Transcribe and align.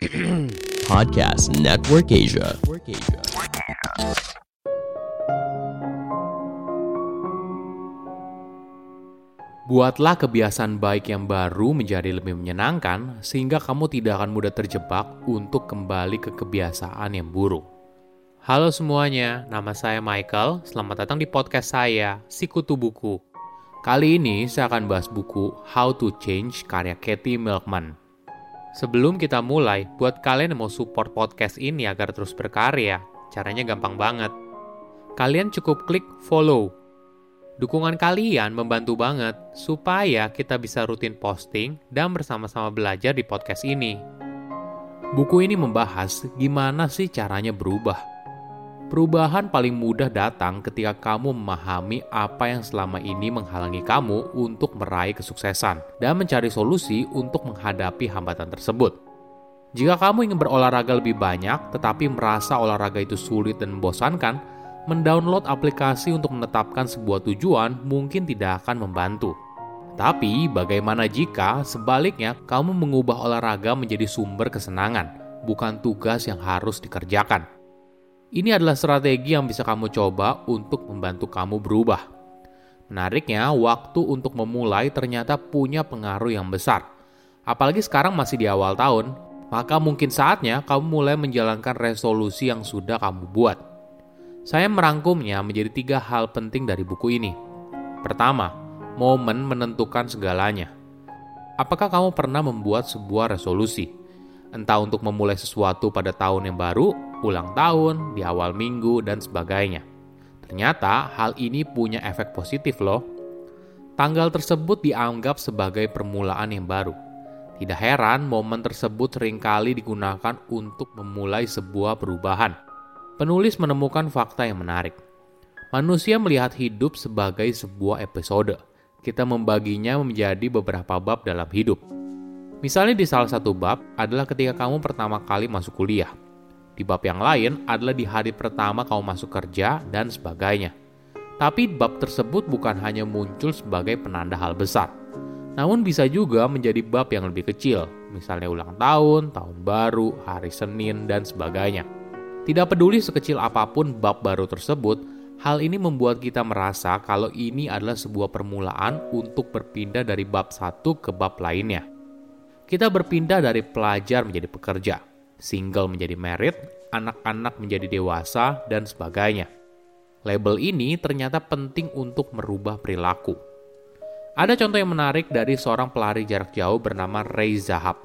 Podcast 0.88 1.52
Network 1.60 2.08
Asia. 2.08 2.56
Buatlah 9.68 10.16
kebiasaan 10.16 10.80
baik 10.80 11.12
yang 11.12 11.28
baru 11.28 11.76
menjadi 11.76 12.16
lebih 12.16 12.32
menyenangkan, 12.32 13.20
sehingga 13.20 13.60
kamu 13.60 13.92
tidak 13.92 14.24
akan 14.24 14.32
mudah 14.32 14.48
terjebak 14.56 15.04
untuk 15.28 15.68
kembali 15.68 16.16
ke 16.16 16.32
kebiasaan 16.32 17.20
yang 17.20 17.28
buruk. 17.28 17.68
Halo 18.40 18.72
semuanya, 18.72 19.44
nama 19.52 19.76
saya 19.76 20.00
Michael. 20.00 20.64
Selamat 20.64 21.04
datang 21.04 21.20
di 21.20 21.28
podcast 21.28 21.76
saya, 21.76 22.24
Sikutu 22.24 22.72
Buku. 22.72 23.20
Kali 23.84 24.16
ini 24.16 24.48
saya 24.48 24.72
akan 24.72 24.88
bahas 24.88 25.12
buku 25.12 25.52
How 25.76 25.92
to 25.92 26.08
Change 26.24 26.64
karya 26.64 26.96
Katie 26.96 27.36
Milkman. 27.36 28.00
Sebelum 28.70 29.18
kita 29.18 29.42
mulai, 29.42 29.88
buat 29.98 30.22
kalian 30.22 30.54
yang 30.54 30.62
mau 30.62 30.70
support 30.70 31.10
podcast 31.10 31.58
ini 31.58 31.90
agar 31.90 32.14
terus 32.14 32.30
berkarya, 32.34 33.02
caranya 33.34 33.66
gampang 33.66 33.98
banget. 33.98 34.30
Kalian 35.18 35.50
cukup 35.50 35.90
klik 35.90 36.06
follow 36.22 36.80
Dukungan 37.60 38.00
kalian 38.00 38.56
membantu 38.56 38.96
banget 38.96 39.36
supaya 39.52 40.32
kita 40.32 40.56
bisa 40.56 40.88
rutin 40.88 41.12
posting 41.12 41.76
dan 41.92 42.08
bersama-sama 42.16 42.72
belajar 42.72 43.12
di 43.12 43.20
podcast 43.20 43.68
ini. 43.68 44.00
Buku 45.12 45.44
ini 45.44 45.60
membahas 45.60 46.24
gimana 46.40 46.88
sih 46.88 47.12
caranya 47.12 47.52
berubah. 47.52 48.19
Perubahan 48.90 49.46
paling 49.54 49.70
mudah 49.70 50.10
datang 50.10 50.58
ketika 50.66 50.90
kamu 51.14 51.30
memahami 51.30 52.02
apa 52.10 52.50
yang 52.50 52.58
selama 52.58 52.98
ini 52.98 53.30
menghalangi 53.30 53.86
kamu 53.86 54.34
untuk 54.34 54.74
meraih 54.74 55.14
kesuksesan 55.14 55.78
dan 56.02 56.18
mencari 56.18 56.50
solusi 56.50 57.06
untuk 57.14 57.46
menghadapi 57.46 58.10
hambatan 58.10 58.50
tersebut. 58.50 58.98
Jika 59.78 59.94
kamu 59.94 60.26
ingin 60.26 60.42
berolahraga 60.42 60.98
lebih 60.98 61.14
banyak 61.14 61.70
tetapi 61.70 62.10
merasa 62.10 62.58
olahraga 62.58 62.98
itu 62.98 63.14
sulit 63.14 63.62
dan 63.62 63.78
membosankan, 63.78 64.42
mendownload 64.90 65.46
aplikasi 65.46 66.10
untuk 66.10 66.34
menetapkan 66.34 66.90
sebuah 66.90 67.22
tujuan 67.30 67.78
mungkin 67.86 68.26
tidak 68.26 68.66
akan 68.66 68.90
membantu. 68.90 69.38
Tapi, 69.94 70.50
bagaimana 70.50 71.06
jika 71.06 71.62
sebaliknya 71.62 72.34
kamu 72.42 72.74
mengubah 72.74 73.22
olahraga 73.22 73.78
menjadi 73.78 74.10
sumber 74.10 74.50
kesenangan, 74.50 75.14
bukan 75.46 75.78
tugas 75.78 76.26
yang 76.26 76.42
harus 76.42 76.82
dikerjakan? 76.82 77.59
Ini 78.30 78.54
adalah 78.54 78.78
strategi 78.78 79.34
yang 79.34 79.50
bisa 79.50 79.66
kamu 79.66 79.90
coba 79.90 80.46
untuk 80.46 80.86
membantu 80.86 81.26
kamu 81.26 81.58
berubah. 81.58 82.06
Menariknya, 82.86 83.50
waktu 83.50 84.06
untuk 84.06 84.38
memulai 84.38 84.86
ternyata 84.94 85.34
punya 85.34 85.82
pengaruh 85.82 86.30
yang 86.30 86.46
besar. 86.46 86.86
Apalagi 87.42 87.82
sekarang 87.82 88.14
masih 88.14 88.38
di 88.38 88.46
awal 88.46 88.78
tahun, 88.78 89.18
maka 89.50 89.82
mungkin 89.82 90.14
saatnya 90.14 90.62
kamu 90.62 90.84
mulai 90.86 91.18
menjalankan 91.18 91.74
resolusi 91.74 92.54
yang 92.54 92.62
sudah 92.62 93.02
kamu 93.02 93.34
buat. 93.34 93.58
Saya 94.46 94.70
merangkumnya 94.70 95.42
menjadi 95.42 95.70
tiga 95.74 95.98
hal 95.98 96.30
penting 96.30 96.70
dari 96.70 96.86
buku 96.86 97.18
ini. 97.18 97.34
Pertama, 98.06 98.54
momen 98.94 99.42
menentukan 99.42 100.06
segalanya. 100.06 100.70
Apakah 101.58 101.90
kamu 101.90 102.14
pernah 102.14 102.46
membuat 102.46 102.86
sebuah 102.86 103.34
resolusi? 103.34 103.90
Entah 104.54 104.78
untuk 104.78 105.02
memulai 105.02 105.34
sesuatu 105.34 105.90
pada 105.90 106.14
tahun 106.14 106.46
yang 106.46 106.58
baru, 106.58 107.09
ulang 107.22 107.52
tahun, 107.56 108.16
di 108.16 108.24
awal 108.24 108.52
minggu, 108.52 109.04
dan 109.04 109.20
sebagainya. 109.22 109.84
Ternyata 110.44 111.12
hal 111.14 111.36
ini 111.38 111.62
punya 111.62 112.02
efek 112.02 112.34
positif 112.34 112.82
loh. 112.82 113.06
Tanggal 113.94 114.32
tersebut 114.32 114.80
dianggap 114.80 115.36
sebagai 115.36 115.86
permulaan 115.92 116.50
yang 116.50 116.64
baru. 116.64 116.96
Tidak 117.60 117.76
heran 117.76 118.24
momen 118.24 118.64
tersebut 118.64 119.20
sering 119.20 119.36
kali 119.36 119.76
digunakan 119.76 120.40
untuk 120.48 120.90
memulai 120.96 121.44
sebuah 121.44 122.00
perubahan– 122.00 122.56
penulis 123.20 123.60
menemukan 123.60 124.08
fakta 124.08 124.48
yang 124.48 124.64
menarik. 124.64 124.96
Manusia 125.68 126.16
melihat 126.16 126.56
hidup 126.56 126.96
sebagai 126.96 127.52
sebuah 127.52 128.00
episode. 128.00 128.56
Kita 129.04 129.28
membaginya 129.28 130.00
menjadi 130.00 130.48
beberapa 130.48 130.96
bab 130.96 131.28
dalam 131.28 131.46
hidup. 131.52 131.76
Misalnya 132.64 132.96
di 132.96 133.04
salah 133.04 133.28
satu 133.28 133.52
bab 133.52 133.84
adalah 134.00 134.24
ketika 134.24 134.64
kamu 134.64 134.80
pertama 134.80 135.20
kali 135.28 135.52
masuk 135.52 135.76
kuliah. 135.76 136.08
Di 136.80 136.88
bab 136.88 137.04
yang 137.04 137.20
lain 137.20 137.68
adalah 137.68 137.92
di 137.92 138.08
hari 138.08 138.32
pertama 138.32 138.88
kamu 138.88 139.04
masuk 139.04 139.28
kerja 139.28 139.84
dan 139.92 140.08
sebagainya. 140.08 140.72
Tapi 141.36 141.68
bab 141.68 142.00
tersebut 142.00 142.48
bukan 142.48 142.72
hanya 142.80 143.04
muncul 143.04 143.52
sebagai 143.52 144.00
penanda 144.00 144.32
hal 144.40 144.56
besar, 144.56 144.88
namun 145.60 145.84
bisa 145.84 146.08
juga 146.08 146.48
menjadi 146.48 146.80
bab 146.80 147.12
yang 147.12 147.28
lebih 147.28 147.52
kecil, 147.52 147.84
misalnya 148.16 148.48
ulang 148.48 148.80
tahun, 148.80 149.28
tahun 149.28 149.60
baru, 149.60 150.24
hari 150.24 150.48
Senin, 150.48 151.04
dan 151.04 151.28
sebagainya. 151.28 151.84
Tidak 152.48 152.64
peduli 152.64 153.04
sekecil 153.04 153.36
apa 153.36 153.68
pun 153.68 154.00
bab 154.00 154.24
baru 154.24 154.48
tersebut, 154.48 155.04
hal 155.44 155.60
ini 155.60 155.76
membuat 155.76 156.24
kita 156.24 156.40
merasa 156.40 156.96
kalau 157.04 157.28
ini 157.36 157.68
adalah 157.68 157.92
sebuah 157.92 158.32
permulaan 158.32 159.04
untuk 159.12 159.52
berpindah 159.52 160.00
dari 160.00 160.24
bab 160.24 160.48
satu 160.48 160.96
ke 160.96 161.12
bab 161.12 161.36
lainnya. 161.44 161.84
Kita 162.64 162.88
berpindah 162.88 163.44
dari 163.44 163.60
pelajar 163.60 164.24
menjadi 164.24 164.48
pekerja, 164.48 165.09
single 165.40 165.88
menjadi 165.88 166.14
merit, 166.14 166.54
anak-anak 166.92 167.56
menjadi 167.58 167.88
dewasa, 167.88 168.62
dan 168.68 168.86
sebagainya. 168.86 169.48
Label 170.22 170.60
ini 170.60 171.00
ternyata 171.00 171.40
penting 171.40 171.88
untuk 171.96 172.30
merubah 172.36 172.76
perilaku. 172.76 173.34
Ada 174.36 174.54
contoh 174.54 174.78
yang 174.78 174.92
menarik 174.92 175.26
dari 175.32 175.56
seorang 175.56 175.90
pelari 175.90 176.28
jarak 176.28 176.52
jauh 176.52 176.76
bernama 176.76 177.24
Ray 177.24 177.56
Zahab. 177.56 177.96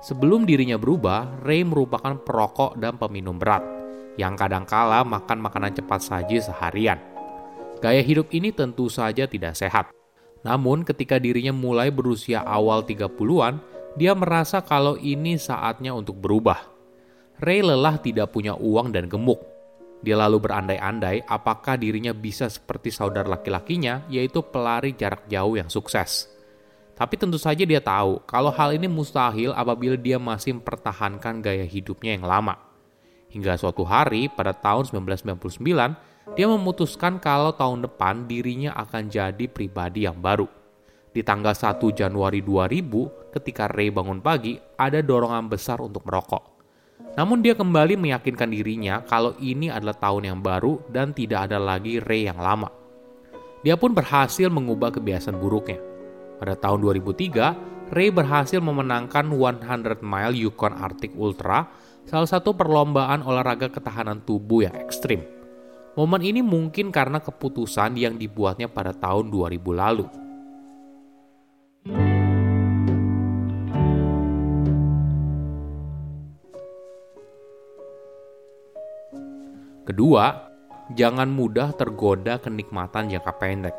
Sebelum 0.00 0.48
dirinya 0.48 0.80
berubah, 0.80 1.44
Ray 1.44 1.64
merupakan 1.64 2.16
perokok 2.20 2.76
dan 2.80 2.96
peminum 2.96 3.36
berat, 3.36 3.64
yang 4.16 4.36
kadangkala 4.36 5.04
makan 5.04 5.40
makanan 5.40 5.72
cepat 5.76 6.00
saji 6.00 6.40
seharian. 6.40 7.00
Gaya 7.80 8.00
hidup 8.00 8.32
ini 8.32 8.52
tentu 8.52 8.88
saja 8.88 9.28
tidak 9.28 9.56
sehat. 9.56 9.92
Namun 10.44 10.84
ketika 10.84 11.16
dirinya 11.16 11.52
mulai 11.52 11.88
berusia 11.88 12.44
awal 12.44 12.84
30-an, 12.84 13.60
dia 13.94 14.10
merasa 14.14 14.58
kalau 14.58 14.98
ini 14.98 15.38
saatnya 15.38 15.94
untuk 15.94 16.18
berubah. 16.18 16.66
Ray 17.38 17.62
lelah 17.62 17.98
tidak 18.02 18.34
punya 18.34 18.58
uang 18.58 18.90
dan 18.90 19.06
gemuk. 19.06 19.38
Dia 20.04 20.18
lalu 20.20 20.42
berandai-andai 20.42 21.24
apakah 21.24 21.78
dirinya 21.78 22.12
bisa 22.12 22.50
seperti 22.50 22.90
saudara 22.90 23.38
laki-lakinya, 23.38 24.04
yaitu 24.10 24.42
pelari 24.42 24.92
jarak 24.98 25.24
jauh 25.30 25.56
yang 25.56 25.70
sukses. 25.70 26.28
Tapi 26.94 27.14
tentu 27.18 27.38
saja 27.38 27.66
dia 27.66 27.82
tahu 27.82 28.22
kalau 28.22 28.54
hal 28.54 28.74
ini 28.74 28.86
mustahil 28.86 29.50
apabila 29.50 29.98
dia 29.98 30.18
masih 30.20 30.58
mempertahankan 30.58 31.42
gaya 31.42 31.66
hidupnya 31.66 32.14
yang 32.14 32.26
lama. 32.26 32.54
Hingga 33.34 33.58
suatu 33.58 33.82
hari 33.82 34.30
pada 34.30 34.54
tahun 34.54 34.86
1999, 34.90 36.38
dia 36.38 36.46
memutuskan 36.46 37.18
kalau 37.18 37.50
tahun 37.50 37.90
depan 37.90 38.30
dirinya 38.30 38.78
akan 38.78 39.10
jadi 39.10 39.46
pribadi 39.50 40.06
yang 40.06 40.22
baru. 40.22 40.46
Di 41.14 41.22
tanggal 41.22 41.54
1 41.54 41.78
Januari 41.94 42.42
2000, 42.42 43.30
ketika 43.30 43.70
Ray 43.70 43.94
bangun 43.94 44.18
pagi, 44.18 44.58
ada 44.74 44.98
dorongan 44.98 45.46
besar 45.46 45.78
untuk 45.78 46.02
merokok. 46.02 46.42
Namun 47.14 47.38
dia 47.38 47.54
kembali 47.54 47.94
meyakinkan 47.94 48.50
dirinya 48.50 49.06
kalau 49.06 49.38
ini 49.38 49.70
adalah 49.70 49.94
tahun 49.94 50.34
yang 50.34 50.40
baru 50.42 50.82
dan 50.90 51.14
tidak 51.14 51.46
ada 51.46 51.62
lagi 51.62 52.02
Ray 52.02 52.26
yang 52.26 52.42
lama. 52.42 52.66
Dia 53.62 53.78
pun 53.78 53.94
berhasil 53.94 54.50
mengubah 54.50 54.90
kebiasaan 54.90 55.38
buruknya 55.38 55.94
pada 56.44 56.58
tahun 56.58 56.82
2003, 56.82 57.94
Ray 57.94 58.10
berhasil 58.10 58.58
memenangkan 58.58 59.30
100 59.30 60.02
Mile 60.02 60.34
Yukon 60.34 60.74
Arctic 60.74 61.14
Ultra, 61.14 61.70
salah 62.04 62.28
satu 62.28 62.52
perlombaan 62.52 63.22
olahraga 63.22 63.70
ketahanan 63.70 64.20
tubuh 64.26 64.66
yang 64.66 64.76
ekstrim. 64.76 65.22
Momen 65.94 66.26
ini 66.26 66.42
mungkin 66.42 66.90
karena 66.90 67.22
keputusan 67.22 67.94
yang 67.94 68.18
dibuatnya 68.18 68.66
pada 68.66 68.90
tahun 68.90 69.30
2000 69.30 69.62
lalu. 69.70 70.23
Kedua, 79.94 80.50
jangan 80.90 81.30
mudah 81.30 81.70
tergoda 81.78 82.42
kenikmatan 82.42 83.14
jangka 83.14 83.30
pendek. 83.38 83.76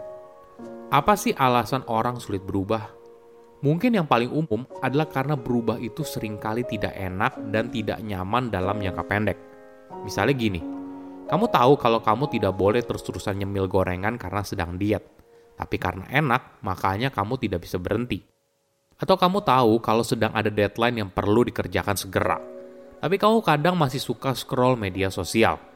Apa 0.88 1.19
sih 1.19 1.35
alasan 1.35 1.83
orang 1.91 2.23
sulit 2.23 2.39
berubah? 2.39 2.88
Mungkin 3.59 4.00
yang 4.00 4.07
paling 4.07 4.31
umum 4.31 4.63
adalah 4.79 5.12
karena 5.12 5.35
berubah 5.35 5.75
itu 5.75 6.07
sering 6.07 6.39
kali 6.39 6.63
tidak 6.63 6.95
enak 6.95 7.35
dan 7.51 7.67
tidak 7.67 8.00
nyaman 8.00 8.47
dalam 8.47 8.79
jangka 8.79 9.03
pendek. 9.03 9.35
Misalnya 10.07 10.31
gini, 10.39 10.63
kamu 11.27 11.51
tahu 11.51 11.75
kalau 11.83 12.00
kamu 12.00 12.31
tidak 12.31 12.56
boleh 12.56 12.79
terus-terusan 12.79 13.35
nyemil 13.35 13.67
gorengan 13.67 14.15
karena 14.15 14.39
sedang 14.47 14.79
diet. 14.79 15.03
Tapi 15.59 15.75
karena 15.75 16.07
enak, 16.07 16.63
makanya 16.63 17.12
kamu 17.12 17.44
tidak 17.44 17.67
bisa 17.67 17.75
berhenti. 17.75 18.23
Atau 18.95 19.19
kamu 19.19 19.44
tahu 19.44 19.83
kalau 19.83 20.07
sedang 20.07 20.31
ada 20.31 20.47
deadline 20.47 20.95
yang 20.95 21.12
perlu 21.12 21.44
dikerjakan 21.44 22.00
segera. 22.00 22.39
Tapi 23.03 23.19
kamu 23.19 23.44
kadang 23.44 23.75
masih 23.75 24.00
suka 24.00 24.31
scroll 24.31 24.79
media 24.79 25.12
sosial. 25.12 25.75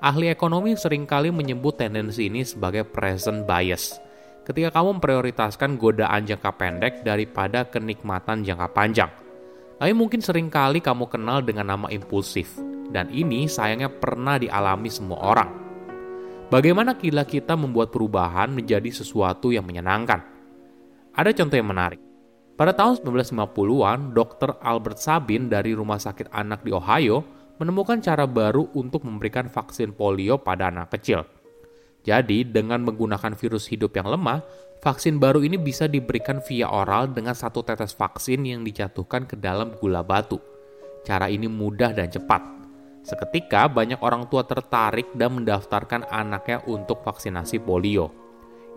Ahli 0.00 0.32
ekonomi 0.32 0.76
sering 0.80 1.04
kali 1.04 1.28
menyebut 1.28 1.76
tendensi 1.76 2.32
ini 2.32 2.40
sebagai 2.44 2.88
present 2.88 3.44
bias– 3.44 3.96
ketika 4.50 4.80
kamu 4.80 4.98
memprioritaskan 4.98 5.78
godaan 5.78 6.26
jangka 6.26 6.50
pendek 6.58 6.94
daripada 7.06 7.68
kenikmatan 7.70 8.42
jangka 8.42 8.68
panjang. 8.74 9.10
Tapi 9.78 9.92
mungkin 9.96 10.20
sering 10.20 10.50
kali 10.52 10.82
kamu 10.82 11.08
kenal 11.08 11.40
dengan 11.40 11.70
nama 11.70 11.86
impulsif, 11.88 12.58
dan 12.92 13.08
ini 13.14 13.48
sayangnya 13.48 13.88
pernah 13.88 14.36
dialami 14.36 14.90
semua 14.92 15.22
orang. 15.22 15.50
Bagaimana 16.50 16.98
kila 16.98 17.24
kita 17.24 17.54
membuat 17.54 17.94
perubahan 17.94 18.50
menjadi 18.50 18.90
sesuatu 18.90 19.54
yang 19.54 19.62
menyenangkan? 19.62 20.18
Ada 21.14 21.30
contoh 21.30 21.56
yang 21.56 21.70
menarik. 21.70 22.02
Pada 22.58 22.76
tahun 22.76 23.00
1950-an, 23.06 24.12
Dr. 24.12 24.60
Albert 24.60 24.98
Sabin 25.00 25.48
dari 25.48 25.72
Rumah 25.72 25.96
Sakit 25.96 26.28
Anak 26.28 26.60
di 26.60 26.74
Ohio 26.74 27.39
menemukan 27.60 28.00
cara 28.00 28.24
baru 28.24 28.72
untuk 28.72 29.04
memberikan 29.04 29.52
vaksin 29.52 29.92
polio 29.92 30.40
pada 30.40 30.72
anak 30.72 30.96
kecil. 30.96 31.28
Jadi, 32.00 32.48
dengan 32.48 32.80
menggunakan 32.80 33.36
virus 33.36 33.68
hidup 33.68 33.92
yang 33.92 34.08
lemah, 34.08 34.40
vaksin 34.80 35.20
baru 35.20 35.44
ini 35.44 35.60
bisa 35.60 35.84
diberikan 35.84 36.40
via 36.40 36.72
oral 36.72 37.12
dengan 37.12 37.36
satu 37.36 37.60
tetes 37.60 37.92
vaksin 37.92 38.48
yang 38.48 38.64
dijatuhkan 38.64 39.28
ke 39.28 39.36
dalam 39.36 39.76
gula 39.76 40.00
batu. 40.00 40.40
Cara 41.04 41.28
ini 41.28 41.44
mudah 41.44 41.92
dan 41.92 42.08
cepat. 42.08 42.40
Seketika, 43.04 43.68
banyak 43.68 44.00
orang 44.00 44.32
tua 44.32 44.48
tertarik 44.48 45.12
dan 45.12 45.36
mendaftarkan 45.36 46.08
anaknya 46.08 46.64
untuk 46.64 47.04
vaksinasi 47.04 47.60
polio. 47.60 48.08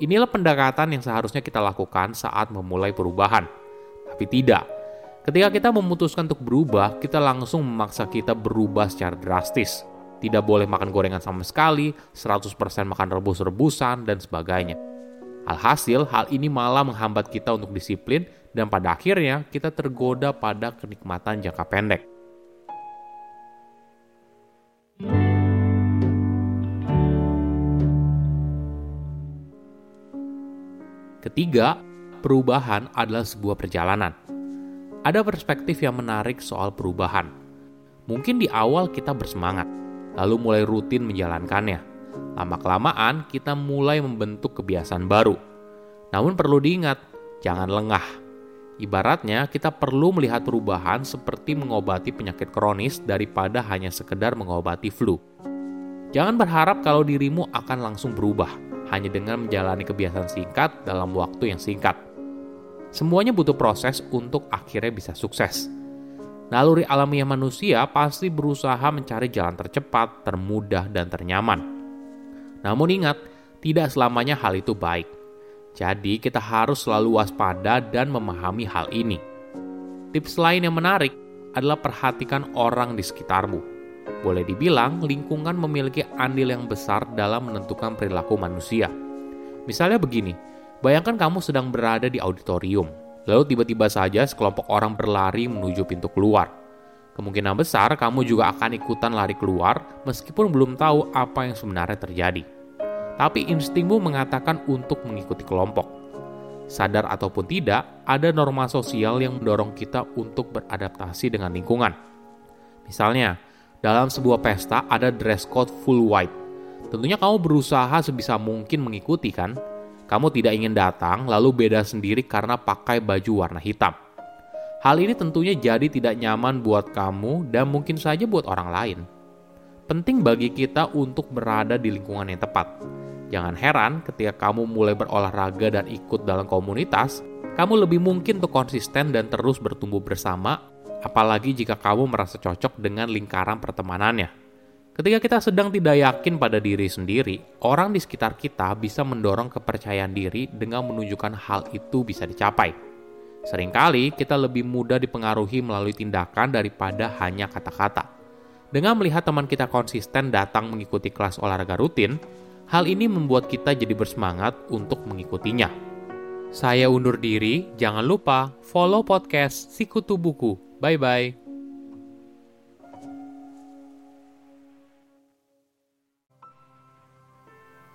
Inilah 0.03 0.27
pendekatan 0.27 0.91
yang 0.91 0.99
seharusnya 0.99 1.39
kita 1.39 1.63
lakukan 1.63 2.11
saat 2.11 2.51
memulai 2.51 2.91
perubahan. 2.91 3.47
Tapi 4.11 4.27
tidak. 4.27 4.82
Ketika 5.23 5.47
kita 5.55 5.69
memutuskan 5.71 6.27
untuk 6.27 6.43
berubah, 6.43 6.99
kita 6.99 7.15
langsung 7.15 7.63
memaksa 7.63 8.11
kita 8.11 8.35
berubah 8.35 8.91
secara 8.91 9.15
drastis 9.15 9.87
tidak 10.23 10.47
boleh 10.47 10.63
makan 10.63 10.87
gorengan 10.87 11.19
sama 11.19 11.43
sekali, 11.43 11.91
100% 12.15 12.55
makan 12.87 13.19
rebus-rebusan, 13.19 14.07
dan 14.07 14.23
sebagainya. 14.23 14.79
Alhasil, 15.43 16.07
hal 16.07 16.31
ini 16.31 16.47
malah 16.47 16.87
menghambat 16.87 17.27
kita 17.27 17.51
untuk 17.59 17.75
disiplin 17.75 18.23
dan 18.55 18.71
pada 18.71 18.95
akhirnya 18.95 19.43
kita 19.51 19.67
tergoda 19.75 20.31
pada 20.31 20.71
kenikmatan 20.71 21.43
jangka 21.43 21.67
pendek. 21.67 22.07
Ketiga, 31.19 31.83
perubahan 32.23 32.87
adalah 32.95 33.27
sebuah 33.27 33.59
perjalanan. 33.59 34.22
Ada 35.03 35.19
perspektif 35.19 35.83
yang 35.83 35.99
menarik 35.99 36.39
soal 36.39 36.71
perubahan. 36.71 37.27
Mungkin 38.07 38.39
di 38.39 38.47
awal 38.47 38.87
kita 38.87 39.11
bersemangat, 39.11 39.67
lalu 40.15 40.39
mulai 40.39 40.63
rutin 40.63 41.03
menjalankannya. 41.03 41.83
Lama-kelamaan, 42.39 43.27
kita 43.27 43.51
mulai 43.51 43.99
membentuk 43.99 44.55
kebiasaan 44.63 45.11
baru. 45.11 45.35
Namun 46.15 46.39
perlu 46.39 46.63
diingat, 46.63 47.03
jangan 47.43 47.67
lengah. 47.67 48.05
Ibaratnya, 48.79 49.51
kita 49.51 49.75
perlu 49.75 50.15
melihat 50.15 50.47
perubahan 50.47 51.03
seperti 51.03 51.51
mengobati 51.51 52.15
penyakit 52.15 52.55
kronis 52.55 53.03
daripada 53.03 53.59
hanya 53.59 53.91
sekedar 53.91 54.39
mengobati 54.39 54.87
flu. 54.87 55.19
Jangan 56.15 56.39
berharap 56.39 56.79
kalau 56.79 57.03
dirimu 57.03 57.51
akan 57.51 57.91
langsung 57.91 58.15
berubah, 58.15 58.55
hanya 58.87 59.11
dengan 59.11 59.51
menjalani 59.51 59.83
kebiasaan 59.83 60.31
singkat 60.31 60.71
dalam 60.87 61.11
waktu 61.11 61.51
yang 61.51 61.59
singkat. 61.59 62.12
Semuanya 62.93 63.33
butuh 63.33 63.57
proses 63.57 64.05
untuk 64.13 64.45
akhirnya 64.53 64.93
bisa 64.93 65.17
sukses. 65.17 65.65
Naluri 66.53 66.85
alamiah 66.85 67.25
manusia 67.25 67.81
pasti 67.89 68.29
berusaha 68.29 68.85
mencari 68.93 69.33
jalan 69.33 69.57
tercepat, 69.57 70.21
termudah, 70.21 70.85
dan 70.93 71.09
ternyaman. 71.09 71.57
Namun 72.61 72.89
ingat, 72.93 73.17
tidak 73.65 73.89
selamanya 73.89 74.37
hal 74.37 74.53
itu 74.53 74.77
baik. 74.77 75.09
Jadi 75.73 76.21
kita 76.21 76.37
harus 76.37 76.85
selalu 76.85 77.17
waspada 77.17 77.81
dan 77.81 78.13
memahami 78.13 78.69
hal 78.69 78.85
ini. 78.93 79.17
Tips 80.13 80.37
lain 80.37 80.69
yang 80.69 80.77
menarik 80.77 81.09
adalah 81.57 81.81
perhatikan 81.81 82.53
orang 82.53 82.93
di 82.93 83.01
sekitarmu. 83.01 83.57
Boleh 84.21 84.45
dibilang 84.45 85.01
lingkungan 85.01 85.57
memiliki 85.57 86.05
andil 86.21 86.53
yang 86.53 86.69
besar 86.69 87.09
dalam 87.17 87.49
menentukan 87.49 87.97
perilaku 87.97 88.37
manusia. 88.37 88.85
Misalnya 89.65 89.97
begini, 89.97 90.52
bayangkan 90.83 91.15
kamu 91.15 91.39
sedang 91.39 91.71
berada 91.71 92.11
di 92.11 92.19
auditorium 92.19 92.91
Lalu 93.23 93.55
tiba-tiba 93.55 93.87
saja 93.87 94.27
sekelompok 94.27 94.67
orang 94.67 94.99
berlari 94.99 95.47
menuju 95.47 95.87
pintu 95.87 96.11
keluar. 96.11 96.51
Kemungkinan 97.13 97.55
besar 97.55 97.93
kamu 97.95 98.25
juga 98.25 98.51
akan 98.51 98.75
ikutan 98.75 99.13
lari 99.13 99.37
keluar 99.37 100.03
meskipun 100.03 100.49
belum 100.49 100.75
tahu 100.75 101.13
apa 101.13 101.47
yang 101.47 101.55
sebenarnya 101.55 101.95
terjadi. 101.95 102.43
Tapi 103.15 103.47
instingmu 103.47 104.01
mengatakan 104.01 104.65
untuk 104.65 105.05
mengikuti 105.05 105.45
kelompok. 105.45 105.85
Sadar 106.65 107.05
ataupun 107.05 107.45
tidak, 107.45 107.85
ada 108.03 108.33
norma 108.33 108.65
sosial 108.65 109.21
yang 109.21 109.37
mendorong 109.37 109.77
kita 109.77 110.03
untuk 110.17 110.49
beradaptasi 110.57 111.29
dengan 111.29 111.53
lingkungan. 111.53 111.93
Misalnya, 112.89 113.37
dalam 113.83 114.09
sebuah 114.09 114.41
pesta 114.41 114.89
ada 114.89 115.13
dress 115.13 115.45
code 115.45 115.69
full 115.85 116.09
white. 116.09 116.33
Tentunya 116.89 117.19
kamu 117.19 117.37
berusaha 117.37 117.93
sebisa 118.01 118.41
mungkin 118.41 118.81
mengikuti 118.81 119.29
kan? 119.29 119.53
Kamu 120.13 120.29
tidak 120.29 120.53
ingin 120.53 120.77
datang 120.77 121.25
lalu 121.25 121.65
beda 121.65 121.81
sendiri 121.81 122.21
karena 122.21 122.53
pakai 122.53 123.01
baju 123.01 123.41
warna 123.41 123.57
hitam. 123.57 123.97
Hal 124.85 125.01
ini 125.01 125.17
tentunya 125.17 125.57
jadi 125.57 125.89
tidak 125.89 126.21
nyaman 126.21 126.61
buat 126.61 126.93
kamu 126.93 127.49
dan 127.49 127.73
mungkin 127.73 127.97
saja 127.97 128.29
buat 128.29 128.45
orang 128.45 128.69
lain. 128.69 128.99
Penting 129.89 130.21
bagi 130.21 130.53
kita 130.53 130.93
untuk 130.93 131.33
berada 131.33 131.81
di 131.81 131.89
lingkungan 131.89 132.29
yang 132.29 132.37
tepat. 132.37 132.77
Jangan 133.33 133.57
heran 133.57 134.05
ketika 134.05 134.37
kamu 134.37 134.69
mulai 134.69 134.93
berolahraga 134.93 135.81
dan 135.81 135.89
ikut 135.89 136.29
dalam 136.29 136.45
komunitas, 136.45 137.25
kamu 137.57 137.81
lebih 137.81 137.97
mungkin 137.97 138.37
untuk 138.37 138.53
konsisten 138.53 139.09
dan 139.09 139.33
terus 139.33 139.57
bertumbuh 139.57 139.97
bersama, 139.97 140.61
apalagi 141.01 141.57
jika 141.57 141.73
kamu 141.73 142.05
merasa 142.05 142.37
cocok 142.37 142.77
dengan 142.77 143.09
lingkaran 143.09 143.57
pertemanannya. 143.57 144.42
Ketika 144.93 145.17
kita 145.17 145.37
sedang 145.41 145.73
tidak 145.73 145.97
yakin 145.97 146.37
pada 146.37 146.61
diri 146.61 146.85
sendiri, 146.85 147.41
orang 147.65 147.97
di 147.97 147.99
sekitar 147.99 148.37
kita 148.37 148.77
bisa 148.77 149.01
mendorong 149.01 149.49
kepercayaan 149.49 150.13
diri 150.13 150.45
dengan 150.45 150.85
menunjukkan 150.85 151.33
hal 151.33 151.65
itu 151.73 152.05
bisa 152.05 152.29
dicapai. 152.29 152.69
Seringkali 153.41 154.13
kita 154.13 154.37
lebih 154.37 154.61
mudah 154.61 155.01
dipengaruhi 155.01 155.65
melalui 155.65 155.97
tindakan 155.97 156.53
daripada 156.53 157.09
hanya 157.25 157.49
kata-kata. 157.49 158.05
Dengan 158.69 158.93
melihat 158.93 159.25
teman 159.25 159.49
kita 159.49 159.65
konsisten 159.65 160.29
datang 160.29 160.69
mengikuti 160.69 161.09
kelas 161.09 161.41
olahraga 161.41 161.73
rutin, 161.73 162.21
hal 162.69 162.85
ini 162.85 163.09
membuat 163.09 163.49
kita 163.49 163.73
jadi 163.73 163.97
bersemangat 163.97 164.53
untuk 164.69 165.01
mengikutinya. 165.09 165.73
Saya 166.53 166.85
undur 166.85 167.17
diri, 167.17 167.65
jangan 167.81 168.05
lupa 168.05 168.53
follow 168.61 169.01
podcast 169.01 169.73
Sikutu 169.73 170.21
Buku. 170.21 170.53
Bye-bye. 170.77 171.42